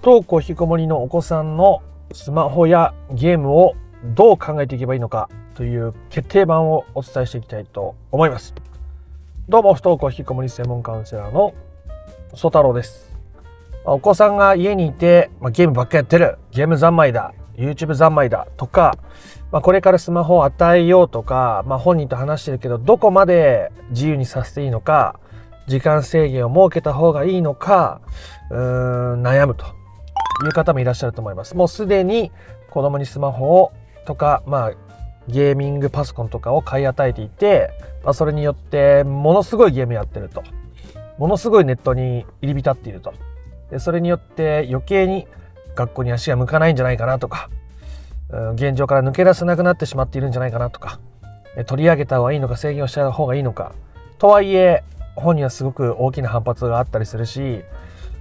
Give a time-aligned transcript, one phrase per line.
[0.00, 3.74] 不登校引きこもりのお子さんのスマホやゲームを
[4.16, 8.54] どう考えていけばいいのかという決定版をお伝えしていきたいと思います。
[9.50, 11.52] どうも不登校引きこもり専門カウンセラーの
[12.34, 13.14] 曽太郎です。
[13.84, 18.96] お子さんが家にいて、まあ、ゲームばっかやってる、ゲーム三昧だ、YouTube 三昧だとか、
[19.52, 25.20] まあ、これからスマホを与えようとか、まあ、本人と話してるけど、どこまで自由にさせていいのか、
[25.66, 28.00] 時間制限を設けた方がいいのか、
[28.50, 29.78] うーん、悩むと
[30.46, 31.56] いう方もいらっしゃると思います。
[31.56, 32.30] もうすでに
[32.70, 33.72] 子供にスマホを
[34.06, 34.72] とか、まあ、
[35.28, 37.70] ゲーミングパソコンとかを買い与えていて、
[38.04, 40.42] まあ、それによってものすごいゲームやってると。
[41.18, 43.12] ものすごいネットに入り浸っていると。
[43.70, 45.28] でそれによって余計に
[45.74, 47.50] 学校に足が向かないんじゃないかなとか、
[48.54, 50.98] 現状から抜け出せなくなってしまっているんじゃないかなとか、
[51.66, 53.72] 取り上げた方がいいのか制限をした方がいいのか。
[54.18, 54.82] とはいえ、
[55.16, 57.62] 本にはすごく大きな反発があったりするし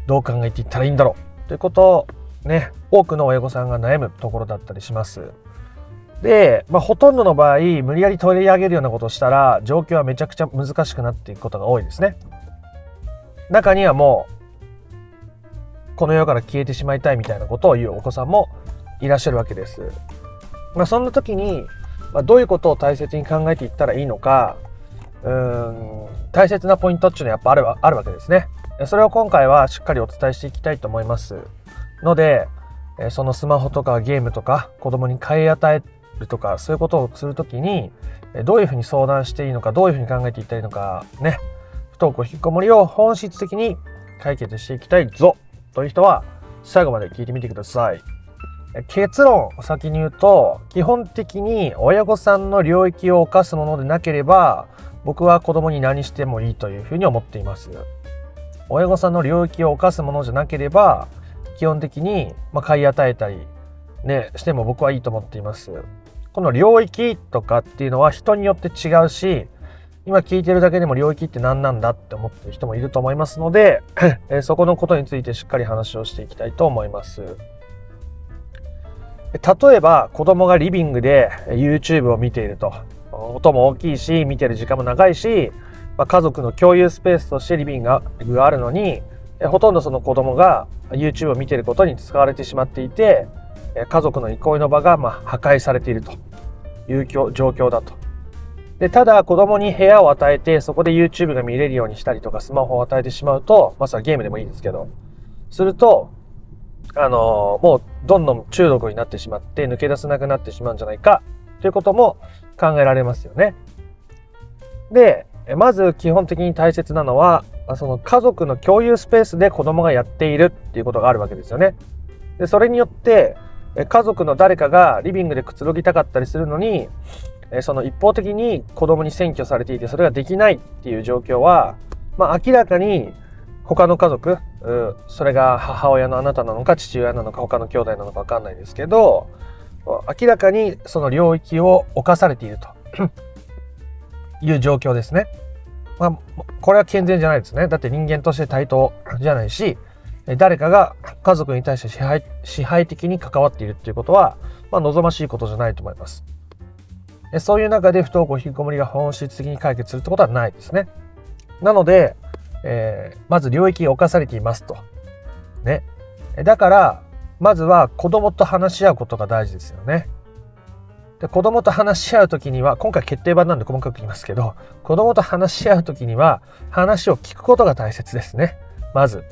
[0.08, 2.08] どう考えていったらいいんだろうということ
[2.46, 5.32] ね多くの親御さんが悩むところだったりします。
[6.22, 12.18] で、まあ、ほとんどの場合無理やり取り上げるようなことをしたら状況はめちゃくちゃ難しくなっていくことが多いですね。
[13.50, 18.48] 中にはもうこの世から消えてしまいたいみたいなことを言うお子さんも
[19.02, 19.92] いらっしゃるわけです。
[20.76, 21.64] まあ、そんな時に、
[22.14, 24.56] まあ、どういうことを大切に考えていったらいいのか
[25.24, 28.48] うん大切なポイントっていうのはやっぱあるあるわけですね。
[28.86, 31.38] それを今回はしっかりお伝えしていきたいと思います
[32.04, 32.48] ので
[33.12, 35.82] そのスマホとかゲームとか子供に買い与え
[36.20, 37.92] るとかそういうことをするときに
[38.46, 41.38] どういうふうに相談していいのかどういうふうに考えていったらいいのかね
[41.92, 43.78] 不登校引きこもりを本質的に
[44.22, 45.38] 解決していきたいぞ
[45.74, 46.24] という人は
[46.64, 48.02] 最後まで聞いてみてください。
[48.88, 54.68] 結論を先に言うと基本的に親御さんの領域を犯すものでなければ
[55.04, 57.72] 僕は子供に何してもいいというふうに思っています。
[58.70, 61.08] 親御さんの領域を犯すものじゃなければ、
[61.58, 63.38] 基本的に、ま買い与えたり、
[64.04, 65.72] ね、しても僕はいいと思っています。
[66.32, 69.48] この領域とかっていうのは人によって違うし、
[70.06, 73.82] 今聞いてるだけでも領域って何なんだって思ってる人もいると思いますので、
[74.30, 77.38] えそこのことについてしっかり話をしていきたいと思います。
[79.34, 82.74] 例えば子供がリビングで YouTube を見ていると。
[83.12, 85.52] 音も大きいし見てる時間も長いし、
[86.00, 87.90] まあ、家族の共有スペースとしてリビング
[88.34, 89.02] があるのに
[89.42, 93.28] ほとんどその子供が YouTube を見てることに使われてしまっていて
[93.90, 96.14] 家族の憩いの場がま破壊されていると
[96.90, 97.98] いう状況だと。
[98.80, 104.88] でただ子供に部屋を与えてそこで YouTube が見れるようにしたりとかスマホを与えてしまうとまずはゲームでもいいですけど
[105.50, 106.14] すると
[106.96, 111.22] あのー、もうどんどん中毒になってしまって抜け出せなくなってしまうんじゃないか
[111.60, 112.16] ということも
[112.58, 113.54] 考えられますよね。
[114.92, 117.44] で、まず基本的に大切なのは、
[117.76, 121.76] その家族の共有スペースで子供がやっているっていうことがあるわけですよね。
[122.38, 123.36] で、それによって、
[123.88, 126.90] 家族の誰かがリビングでくつろぎたかったりするのに、
[127.62, 131.76] その一方的に子供に占拠されていてそれができないっていう状況は、
[132.18, 133.12] まあ明らかに
[133.64, 134.38] 他の家族、
[135.08, 139.28] それが母親のあなたなのか父親なのか他の兄弟なのかわかんないですけど、
[139.86, 142.68] 明らかにその領域を侵されていると
[144.42, 145.28] いう状況ですね。
[146.00, 147.68] まあ、これは健全じゃないですね。
[147.68, 149.78] だって人間として対等じゃないし、
[150.38, 154.38] 誰かが家族に対して支配支配的に関わっているっていうことは、
[154.72, 156.24] まあ、望ましいことじゃないと思います。
[157.40, 160.88] そういう中で不登校引きこもりが本質的に解決するってことはないですね。
[161.62, 162.16] なので、
[162.64, 164.78] えー、まず領域を侵されていますと。
[165.64, 165.84] ね。
[166.44, 167.02] だから、
[167.40, 170.10] まずは子供と話し合うことが大事ですよね。
[171.20, 178.58] で子供と話し合う時には今回決定版なんで細かく言いますけど子供と話し合う時には話を聞くことが大切ですね。
[178.94, 179.24] まず。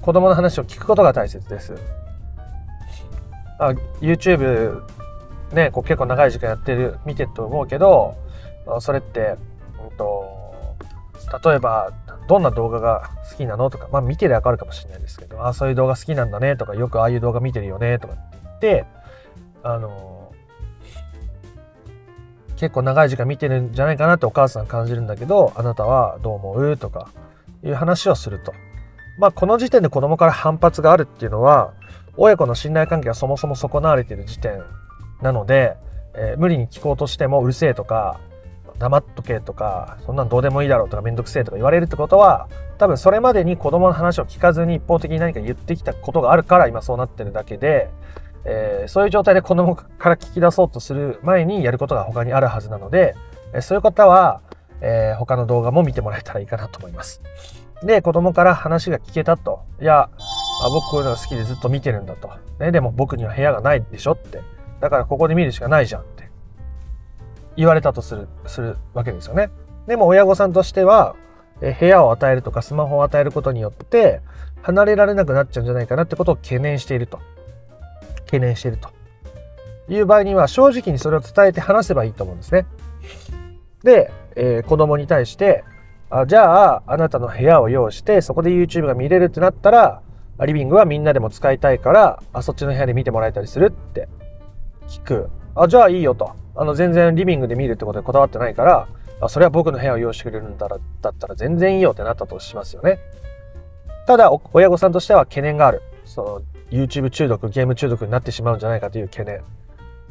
[0.00, 1.74] 子供の話を聞くことが大切です。
[3.58, 4.82] あ YouTube
[5.52, 8.16] ねこう結構長い時間やってる見てると思うけど
[8.80, 9.36] それって、
[9.90, 10.40] うんと
[11.44, 11.92] 例えば
[12.28, 18.86] どんな動画が好きなのとか、まあ見てりゃわかるかもしれないですけど、あそういう動画好きなんだねとか、よくああいう動画見てるよねとかって言って、
[19.62, 20.32] あの
[22.56, 27.08] 結構長い時間見てるんじゃないかなってお母さん感じるんだけど、あなたはどう思うとか
[27.64, 28.52] いう話をすると。
[29.18, 31.72] まあこの時点で子供から反発があるっていうのは、
[32.16, 34.62] 親子の信頼関係がそもそも損なわれている時点
[35.22, 35.76] なので、
[36.14, 38.20] えー、無理に聞こうとしてもうるせえとか、
[38.78, 42.48] 黙っとけとか、そんなんどうでもいいだろうとかめんどくせえとか言われるってことは、
[42.78, 47.90] 多分それまでに子供の話を聞かずに一方的に何か言ってきたことがあるから今そうなってるだけで、
[48.44, 53.14] えー、そういう状態で子供から聞き出そうとする前にやることが他にあるはずなので、
[53.52, 54.40] えそういう方は、
[54.80, 57.22] えー、他の動画も見てもらえたらいいかなと思います。
[57.82, 59.60] で、子供から話が聞けたと。
[59.80, 60.10] いや、
[60.62, 62.30] あ僕こういうのが好きでずっと見てるんだと。
[62.58, 64.40] ね、でも僕には部屋がないでしょって。
[64.80, 66.30] だからここで見るしかないじゃんって
[67.56, 69.50] 言われたとする、するわけですよね。
[69.86, 71.14] でも親御さんとしては、
[71.62, 74.22] え部屋を与えるとかスマホを与えることによって
[74.62, 77.18] 離れられなくなっちゃうんじゃないかなってことを懸念していると。
[78.30, 78.90] 懸念していると。
[79.88, 82.66] いう場合には正直にそれを伝えて話せばいいと思うんですね。
[83.82, 85.64] で、えー、子供に対して
[86.10, 90.02] あじゃああなたの部屋を用意してそこで YouTube が見れるってなったら
[90.46, 94.08] リビングはみんなでも使いたいからあそっちの部屋で見てもらえたりするって
[94.88, 98.88] 聞くあじゃあいいよとあの全然リビングで見るってことでこだわってないから
[99.20, 102.98] あそれは僕の部屋を用意してくれるんだらだったら全然いいよってなったとしますよね
[104.06, 109.42] ただ親御さんとしては懸念があるその YouTube 中毒ゲーム中毒になってしまうんじゃないかという懸念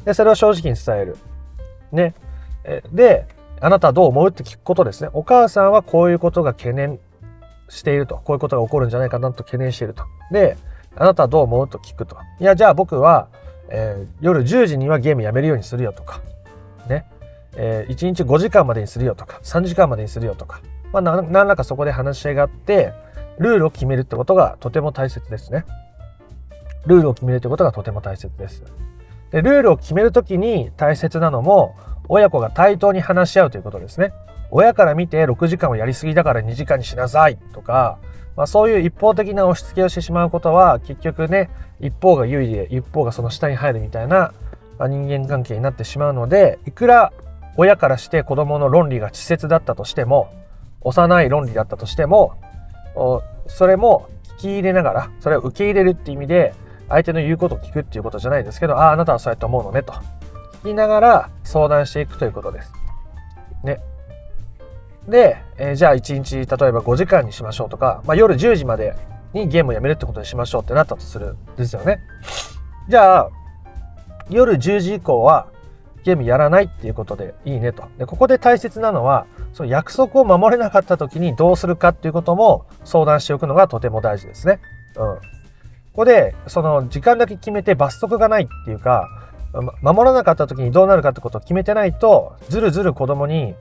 [0.04, 1.16] でそれを正直に伝える
[1.92, 2.14] ね
[2.92, 3.26] で
[3.60, 5.10] あなたはどう思うって聞くことですね。
[5.12, 6.98] お母さんはこういうことが懸念
[7.68, 8.16] していると。
[8.16, 10.04] こういうことが起こるんじゃないかなと懸念していると。
[10.32, 10.56] で、
[10.96, 12.16] あなたはどう思うと聞くと。
[12.40, 13.28] いや、じゃあ僕は、
[13.68, 16.22] えー、夜10時にはゲームやめるようにするよとか。
[16.88, 17.04] ね。
[17.54, 20.62] えー、1日5時間までにするよとか、3時間までにするよとか。
[20.92, 22.94] まあ、何らかそこで話し合いがあって、
[23.38, 25.66] ルールを決めるってことがとても大切ですね。
[26.86, 28.64] ルールを決めるってことがとても大切です。
[29.30, 31.76] で、ルールを決めるときに大切なのも、
[32.08, 34.12] 親子が対等に話し合うということですね。
[34.50, 37.98] 親から見て6時間をやりすぎだから2時間にしなさいとか、
[38.36, 41.50] まあ、そういう一方的な押し付けをしてしまうことは結局ね
[41.80, 44.32] 一方が有利で一方がその下に入るみたいな
[44.80, 47.12] 人間関係になってしまうのでいくら
[47.56, 50.32] 親からして子供の論理が稚拙だったとしても
[50.80, 52.34] 幼い論理だったとしても
[53.46, 56.54] それも聞き入れながらそれを受け入れるっていう意味で
[56.90, 59.92] 相手の言うことを聞くっていうことじゃないですけどあああなたはそうやって思うのねと
[60.62, 62.72] 聞きながら相談していくということです。
[63.64, 63.78] ね。
[65.08, 68.94] で、えー、じゃあ1日例えば5時間にしましょうとか、まあ、夜10時まで
[69.32, 72.00] にゲームをやめるってことにしましょうってなったとするんですよね。
[72.88, 73.30] じゃあ
[74.28, 75.48] 夜10時以降は
[76.04, 77.84] ゲームやらないっていうことでいいねと。
[77.98, 84.60] でここで大切なのはその約束を守れなかった時にどうするかっていうことも相談しておくのがとても大事ですね。
[84.96, 85.39] うん。
[86.00, 89.10] ここでその時間だけ決めて罰則がないっていうか
[89.82, 93.54] 守らなかった時にどうなるかってことを決めてないとずるずる子供に、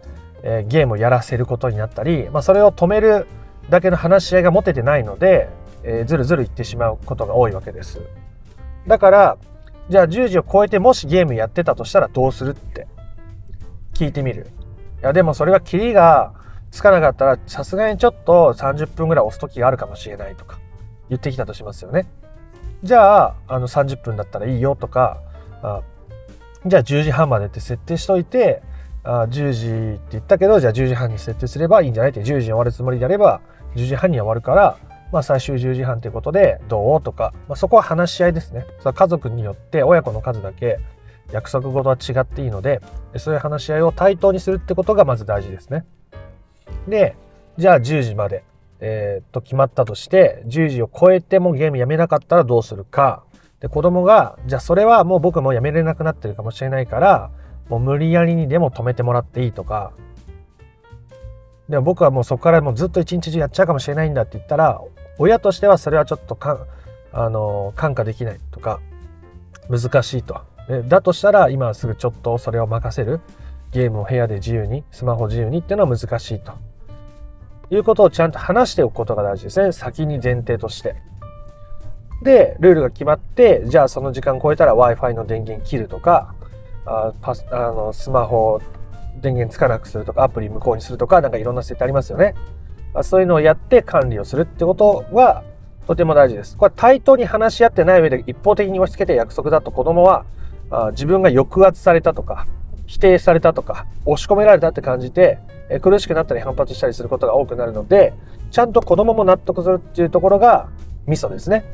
[0.44, 3.27] えー、ゲームをやらせることになったり、まあ、それを止める
[3.69, 5.50] だけの話し合いが持ててないので、
[5.83, 8.00] えー、ずるずる言ってしまうことが多いわけです。
[8.88, 9.38] だから
[9.89, 12.88] じゃあ10時を超えてもしゲームやってたとしたらどうするって
[13.94, 14.47] 聞いてみる。
[15.01, 16.31] いやでもそれはキリが
[16.71, 20.57] つかなかったらさすがにちょっと30分ぐらい押す時があるかもしれないとか
[21.09, 22.07] 言ってきたとしますよね。
[22.83, 25.21] じゃああの30分だったらいいよとか
[25.61, 25.81] あ
[26.65, 28.61] じゃあ10時半までって設定しといて
[29.03, 32.11] あ10時って言ったけどじゃあ10時半に設定すればいいんじゃない？
[32.11, 33.41] って10時に終わるつもりであれば
[33.75, 34.77] 10時半に終わるから、
[35.11, 37.01] まあ、最終10時半ということでどう？
[37.01, 38.65] とか、まあ、そこは話し合いですね。
[38.81, 40.79] そ家族によって親子の数だけ
[41.31, 42.81] 約束事は違っていいので
[43.17, 45.85] そういう話し合いを対等にするってことがまず大事ですね。
[46.87, 47.15] で
[47.57, 48.43] じゃあ10時まで。
[48.81, 53.23] えー、と決まったとして10時を超えてもゲームやめなかったらどうするか
[53.59, 57.31] で、子供が、じゃあそれはもう僕もやめれなくなってるかもしれないから、
[57.67, 59.91] もう無理やりにでも止めてもらっていいとか、
[61.67, 64.81] でも僕はもうそこからもうずっと一日中やっちゃうかもしれないんだって言ったら、
[65.17, 66.65] 親としてはそれはちょっとか
[67.11, 68.80] あの感化できないとか、
[69.69, 70.42] 難しいと。
[70.87, 73.19] だとしたら今すぐちょっとそれを任せる。
[73.71, 76.54] ゲームを部屋で自由に、スマホ自由にっていうのは難しいと。
[77.71, 79.71] いうことをちゃんと話しておくことが大事ですね。
[79.71, 80.95] 先に前提として。
[82.23, 86.33] で、ルールが決まって、じゃあその時間超えたら Wi-Fi の電源切るとか、
[86.85, 88.59] あパスあのスマホ
[89.21, 92.35] 電源つかなくするとか、アプリ無効にするとか、なんかいろんな設定ありますよね。
[93.04, 95.44] そういうのをやって管理をするってことは
[95.85, 96.57] とても大事です。
[96.57, 100.26] これは対等に話し合ってない上で一方的に押し付けて約束だと子供は
[100.71, 102.47] あ自分が抑圧されたとか、
[102.88, 105.38] 否定されたとか、押し込められたって感じて、
[105.69, 108.14] え苦しくなったり反発したりすることが多くなるので、
[108.52, 110.69] ちゃんと子供も納得するっていうところが
[111.07, 111.66] ミソですね。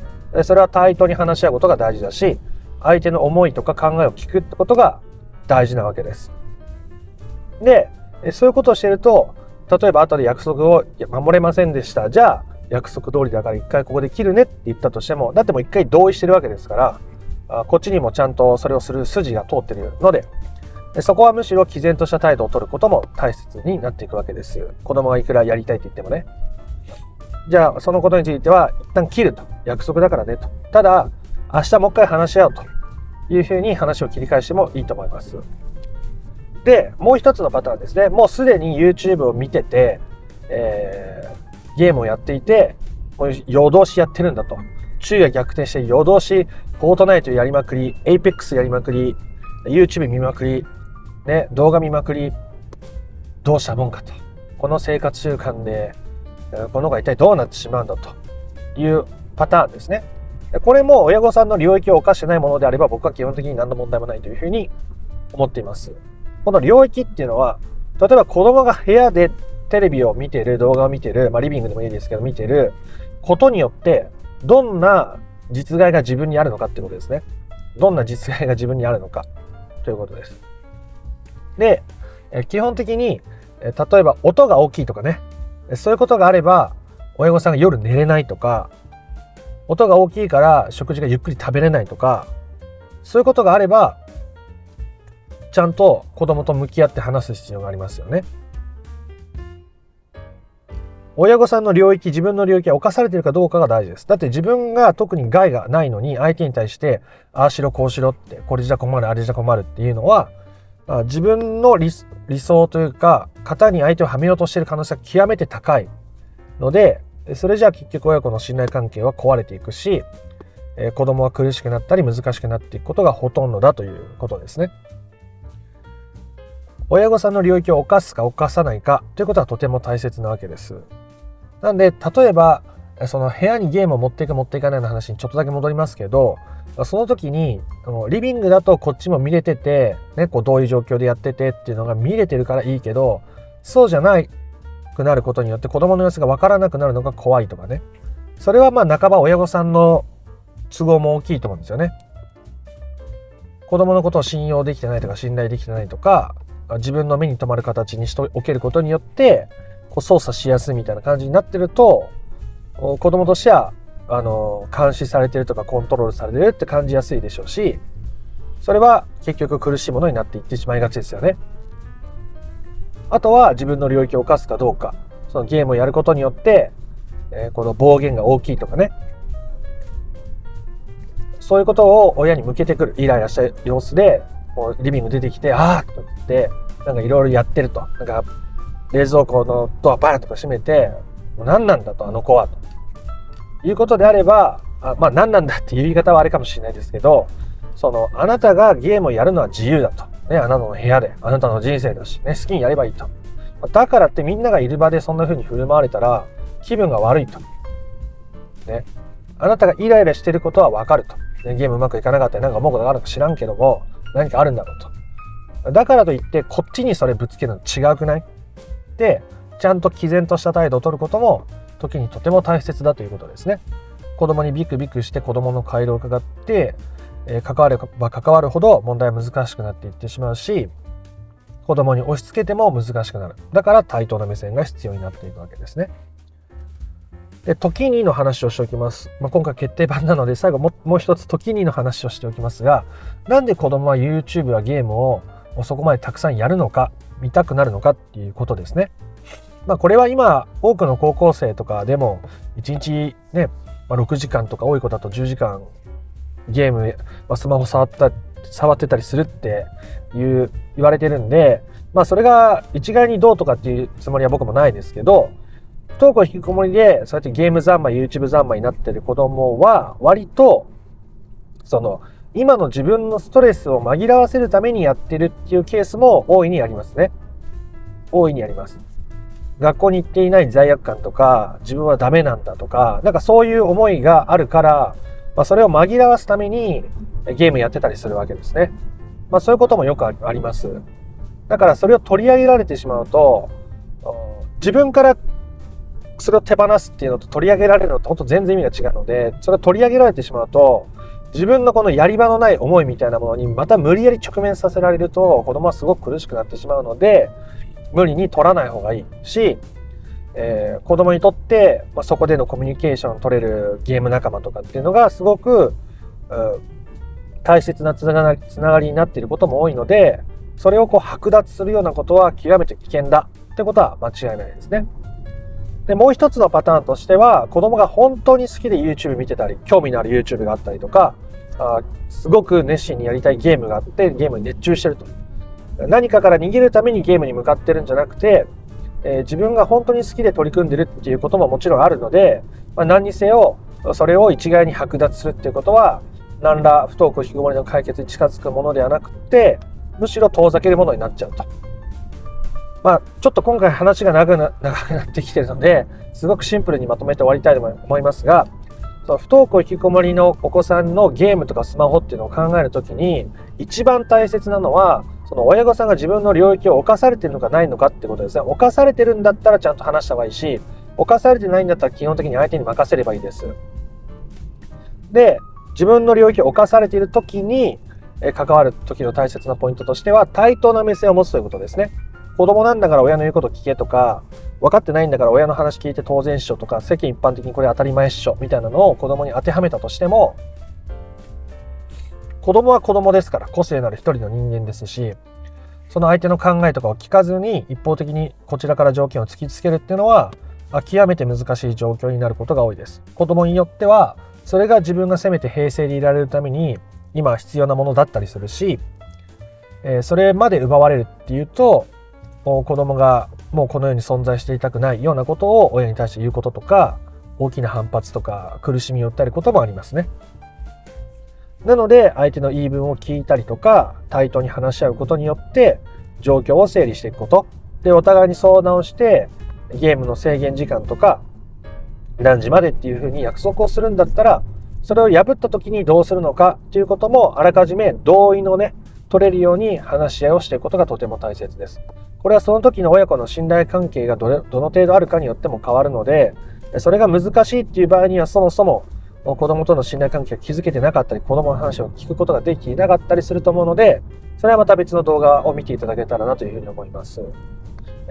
[0.42, 2.38] それは対等に話し合うことが大事だし
[2.82, 5.00] 相手の思いとか考えを聞くってことが
[5.46, 6.32] 大事なわけです。
[7.62, 7.88] で
[8.32, 9.34] そういうことをしてると
[9.80, 17.00] 例えば後で約束を守れませんでしたじゃあ約束通りだから一回ここで切るねって言ったとしてもだってもう一回同意してるわけですか
[17.48, 20.24] らこっちにもちゃんとそれをする筋が通ってるので
[21.00, 24.68] そこはむしろ毅然とした態度を取ることも大切になっていくわけです。
[24.82, 26.26] 子供がいくらやりたいって言ってもね。
[27.48, 29.42] じゃあそのことについては一旦切ると。
[29.64, 30.48] 約束だからねと。
[30.72, 31.10] ただ
[31.52, 32.62] 明日もう一回話し合うと
[33.28, 35.36] いうふうに話を切り返してもいいと思います。
[36.64, 38.08] でもう一つのパターンですね。
[38.08, 40.00] もうすでに YouTube を見てて、
[40.48, 42.76] えー、ゲームをやっていて
[43.46, 44.56] 夜通しやってるんだと。
[44.98, 46.46] 昼夜逆転して夜通し、
[46.80, 49.14] Fortnite やりまくり、 Apex やりまくり、
[49.66, 50.66] YouTube 見まくり、
[51.26, 52.32] ね、動画見まくり、
[53.42, 54.12] どうしたもんかと。
[54.58, 55.92] この生活習慣で、
[56.72, 58.10] この子が一体どうなってしまうんだと
[58.80, 59.04] いう
[59.34, 60.04] パターンですね。
[60.62, 64.70] これも親御さんの領域を犯してないものであれば僕は基本的に何の問題もないというふうに
[65.32, 65.92] 思っています。
[66.44, 67.58] この領域っていうのは、
[68.00, 69.30] 例えば子供が部屋で
[69.68, 72.72] テレビを見てる、動画を見てる、まあリビングでもいいですけど見てる
[73.20, 74.06] ことによって、
[74.44, 75.16] どんな
[75.50, 77.22] 実害が自分にあるのかってことですね。
[77.76, 79.24] どんな実害が自分にあるのか
[79.84, 80.45] ということです。
[81.58, 81.82] で、
[82.30, 83.20] え基本的に、
[83.60, 85.20] え例えば音が大きいとかね、
[85.74, 86.74] そういうことがあれば、
[87.18, 88.70] 親御さんが夜寝れないとか、
[89.68, 92.26] 音が大きいから食事がゆっくり食べれないとか、
[93.02, 93.98] そういうことがあれば、
[95.52, 98.24] ちゃんと子供と向き合って話す必要がありますよね。
[101.18, 104.06] 親御さんの領域、自分の領域は侵されているかどうかが大事です。
[104.06, 107.00] だって自分が特に害がないのに相手に対して、
[107.32, 110.28] ああしろこうしろって、これじゃ困る、あれじゃ困るっていうのは、
[111.04, 111.90] 自分の理
[112.38, 115.88] 想というか、型に相手をはめようとしている可能性が極めて高い
[116.60, 117.00] ので、
[117.34, 120.04] それじゃあ結局親子の信頼関係は壊れていくし、
[120.76, 124.70] え子供は苦しくなったり難しくなっていくことがほとんどだということですね。
[126.88, 130.82] 親御さんの領域を犯すか犯さないかということはとても大切なわけです。
[131.62, 132.62] なんで、例えば、
[133.06, 136.38] その部屋にゲームを持っていく持っていかないの話にちょっとだけ戻りますけど、
[136.84, 137.60] その時に、
[138.08, 143.22] リビングだとこっちも見れてて、ね、こうどういう状況でやっててっていうのが見れてるからいいけど、
[143.62, 144.30] そうじゃない
[144.94, 147.82] くなることによって子供の様子がわからなくなるのが怖いとかね。
[148.38, 150.04] それはまあ半ば親御さんの
[150.70, 151.92] 都合も大きいと思うんですよね。
[153.68, 156.34] 子供のことを信用できてないとか信頼できてないとか、
[156.78, 159.48] 自分の目に留まる形にしておけることによって、
[159.90, 162.08] こう操作しやすいみたいな感じになってると、
[162.78, 163.72] 子供としては、
[164.08, 167.78] あの、監視されてるとかコントロールされてるって感じやすいでしょうし、
[168.60, 171.36] それは結局苦しいものになっていってしまいがちですよね。
[173.10, 174.94] あとは自分の領域を犯すかどうか。
[175.28, 176.72] そのゲームをやることによって、
[177.30, 178.90] えー、この暴言が大きいとかね。
[181.40, 182.94] そういうことを親に向けてくる。
[182.96, 184.22] イライラした様子で、
[184.54, 186.50] こうリビング出てきて、ああと言って、
[186.84, 187.80] なんかいろいろやってると。
[187.80, 188.24] なんか、
[188.92, 190.90] 冷蔵庫のドアバーンとか閉めて、
[191.36, 192.48] もう何なんだと、あの子は。
[192.48, 192.56] と
[193.64, 197.26] いうことであれば、あまあ何なんだっていう言い方はあれかもしれないですけど、
[197.74, 200.04] その、あなたがゲームをやるのは自由だと。
[200.30, 203.08] ね、あなたの部屋で、あなたの人生だし、ね、好きにやればいいと。
[203.72, 206.24] だからってみんながいる場でそんな風に振る舞われたら、
[206.62, 207.38] 気分が悪いと。
[208.66, 208.84] ね。
[209.38, 211.16] あなたがイライラしてることはわかると。
[211.48, 213.82] ね、ゲームうまくいかなかったり、なんか思うことがあるか知らんけども、
[214.14, 215.72] 何かあるんだろうと。
[215.72, 218.24] だからといって、こっちにそれぶつけるの違うくない？
[218.96, 219.22] で、
[219.58, 221.46] ちゃんと毅然とした態度を取ることも、
[221.78, 223.60] 時にとても大切だということですね。
[224.16, 226.74] 子供にビクビクして子供の回路を伺って、
[227.26, 230.68] え関われば関わるほど問題は難しくなっていってしまうし、
[231.66, 233.34] 子供に押し付けても難しくなる。
[233.52, 235.90] だから対等な目線が必要になっていくわけですね。
[237.44, 239.10] で、時にの話をしておきます。
[239.20, 242.84] まあ、今回決定版なので、最後ももう一つ時にの話をしておきますが、
[243.28, 245.22] なんで子供は YouTube やゲームを
[245.62, 246.90] そこまでたくさんやるのか、
[247.20, 248.90] 見たくなるのかっていうことですね。
[249.66, 252.20] まあ、これは今、多くの高校生とかでも、
[252.58, 253.48] 1日ね、
[253.88, 255.62] まあ、6時間とか多い子だと10時間
[256.48, 256.96] ゲーム、
[257.28, 258.12] まあ、スマホ触った、
[258.50, 259.66] 触ってたりするって
[260.14, 265.30] いう言われてるんで、まあそれが一概にどうとかっていうつもりは僕もないですけど、
[265.88, 270.66] 不登校引きこもりで、そうやってゲーム三昧、YouTube 三昧になってる子供は、割と、
[271.64, 272.02] その、
[272.34, 277.10] 今の自分のストレスを紛らわせるためにやってるっていうケースも大いにありますね。
[278.12, 278.95] 大いにあります。
[279.58, 284.96] 学校に行っていない罪悪感とか、自分はダメなんだとか、なんかそういう思いがあるから、
[285.34, 286.84] まあ、それを紛らわすために
[287.36, 288.72] ゲームやってたりするわけですね。
[289.30, 290.68] まあ、そういうこともよくあります。
[291.48, 293.48] だからそれを取り上げられてしまうと、
[294.60, 295.16] 自分から
[296.18, 300.86] それを手放すっていうのと取り上げられるのと本当全然意味が違うので、それを取り上げられてしまうと、
[301.34, 307.28] 自分のこのやり場のない思いみたいなものにまた無理やり直面させられると子供はすごく苦しくなってしまうので、
[307.96, 309.56] 無理に取らない方がいいし、
[310.34, 315.74] えー、子供にとって、まあ、そこでのコミュニケーションを取れるゲーム仲間とかっていうのがすごく、
[317.42, 320.20] 大切なつながりつながりになっていることも多いので、
[320.56, 324.86] それをこう剥奪するようなことは極めて危険だってことは間違いないですね。
[325.86, 331.14] で、もう一つのパターンとしては、子供が本当に好きで YouTube 見てたり、興味のある YouTube があったりとか、
[331.58, 335.06] あすごく熱心にやりたいゲームがあって、ゲームに熱中してると。
[335.78, 338.46] 何かから逃げるためにゲームに向かってるんじゃなくて、
[339.04, 342.42] えー、自分が本当に好きで取り組んでるっていうことももちろんあるので、
[342.74, 343.58] まあ、何にせよ
[343.92, 346.02] それを一概に剥奪するっていうことは
[346.40, 349.58] 何ら不登校引きこもりの解決に近づくものではなくて
[349.98, 351.44] むしろ遠ざけるものになっちゃうと。
[352.82, 358.46] まあ、ちょっと今回話が長くな長くなってきてるのですごくシンプルにまとめて終わりたいと思いますが
[359.08, 363.26] そう不登校引きこもりのお子さんのゲームとかスマホっていうのを考える時に
[363.58, 368.42] 一番大切なのはその親御さんが自分の領域を侵されてるのかないのかってことですね。
[368.42, 370.60] 侵されてるんだったらちゃんと話した方がいいし
[370.96, 373.46] 犯されてないんだったら基本的に相手に任せればいいです。
[375.10, 375.38] で
[375.72, 377.78] 自分の領域を侵されている時に
[378.34, 381.90] 関わる時の大切なポイントとしては対等な目線を持つということですね。
[382.36, 384.22] 子供なんだから親の言うこと聞けとか
[384.60, 390.36] 分かってないんだから親の話聞いて当然っしょとか世間一般的にこれ当たり前っしょみたいなのを子供に当てはめたとしても
[392.46, 395.14] 子供は子供ですから個性なる一人の人間ですし
[395.88, 400.32] その相手の考えとかを聞かずに一方的にこちらから条件を突きつけるっていうのは
[400.84, 406.78] 極めて難しい状況になることが多いです子供によってはそれが自分がせめて平成でいられるために
[407.14, 408.78] 今必要なものだったりするし、
[409.82, 411.88] え、それまで奪われるっていうと
[412.44, 417.00] 子供がもうこの世に存在していたくないようなことを親に対して言うこととか
[417.40, 420.08] 大きな反発とか苦しみを訴えることもありますね。
[421.64, 425.80] なので相手の言い分を聞いたりとか対等に話し合うことによって
[426.20, 427.46] 状況を整理していくこと
[427.82, 429.28] でお互いに相談をして
[429.74, 431.20] ゲームの制限時間とか
[432.18, 434.42] 何時までっていうふうに約束をするんだったら
[434.82, 438.74] それを破った時にどうするのかということもあらかじめ同意のね
[439.08, 441.80] 取れるように話し合いをしていくことがとても大切です。
[442.18, 446.34] これはその時の親子の信頼関係がどれどの程度あるかによっても変わるので
[446.78, 448.84] それが難しいっていう場合にはそもそも
[449.34, 454.02] 子供との信頼関係が築けてなかったり子供の話を聞くことができなかったりすると思うので
[454.38, 457.22] それはまた別の動画を見ていただけたらなというふうに思います。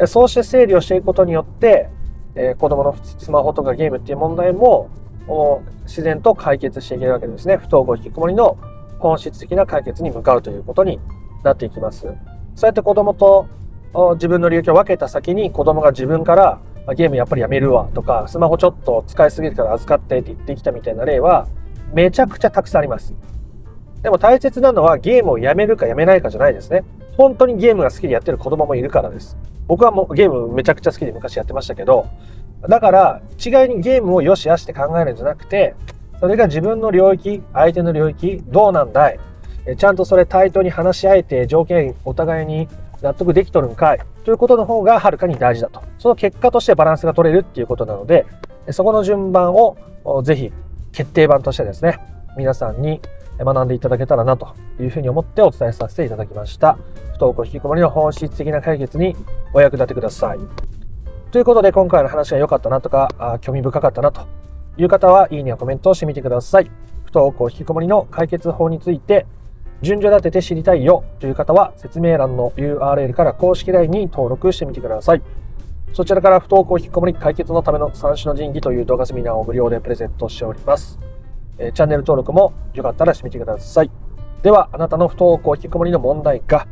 [0.07, 1.89] そうして整理をしていくことによって
[2.35, 4.89] え、子供のスマホとかゲームっていう問題も
[5.85, 7.57] 自然と解決していけるわけですね。
[7.57, 8.57] 不登校引きこもりの
[8.99, 10.99] 本質的な解決に向かうということに
[11.43, 12.01] なっていきます。
[12.01, 12.15] そう
[12.65, 13.47] やって子供と
[14.15, 21.47] 自分の領域を分けた先に子供が自分からまゲームやっぱりやめるわとかスマホちょっと使いすぎるから預かってって言ってきたみたいな例は
[21.93, 23.13] めちゃくちゃたくさんあります。
[24.01, 26.83] でも大切なのはゲームをやめるかやめないかじゃないですね。
[27.17, 29.37] 本当にゲームが好きでやってる子供もいるからです。
[29.67, 32.05] 僕はもうゲームめちゃくちゃ好きで昔やってましたけど、
[32.67, 35.75] だから一概にゲームをよしあしって考えるんじゃなくて、
[36.19, 39.19] それが自分の領域、相手の領域、どうなんだい?
[39.77, 42.67] ちゃんとそれ対等に話し合えて条件お互いに
[43.01, 43.99] 納得できとるんかい?
[44.25, 45.81] ということの方がはるかに大事だと。
[45.99, 48.25] その結果としてバランスが取れるっていうことなので、
[48.71, 49.77] そこの順番を
[50.23, 50.51] ぜひ
[50.91, 51.99] 決定版としてですね、
[52.35, 52.99] 皆さんに
[53.37, 54.47] 学んでいただけたらなと
[54.79, 56.77] いうふうに思ってお伝えさせていただきました。
[57.13, 59.15] 不登校引きこもりの本質的な解決に
[59.53, 60.39] お役立てください。
[61.31, 64.21] ということで今回の話が良かったなとか、興味深かったなと
[64.77, 66.71] いう方は、いいねやコメントをしてみてください。
[67.03, 69.27] 不登校引きこもりの解決法について、
[69.85, 75.21] 順序立てて知りたいよという方は、説明欄の URL から公式 LINE に登録してみてください。
[75.93, 80.99] そちらから不登校引きこもり解決のための三種の神器という動画セミナーを無料でプレゼントしております。
[81.57, 83.91] えチャンネル登録もよかったらしてみてください。
[84.41, 86.67] では、あなたの不登校引きこもりの問題が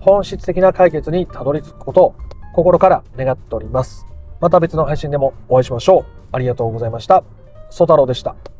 [0.00, 2.14] 本質的な解決にたどり着くことを
[2.54, 4.06] 心から願っております。
[4.40, 6.04] また別の配信でもお会いしましょう。
[6.32, 7.22] ありがとうございました。
[7.70, 8.53] ソ太郎でした。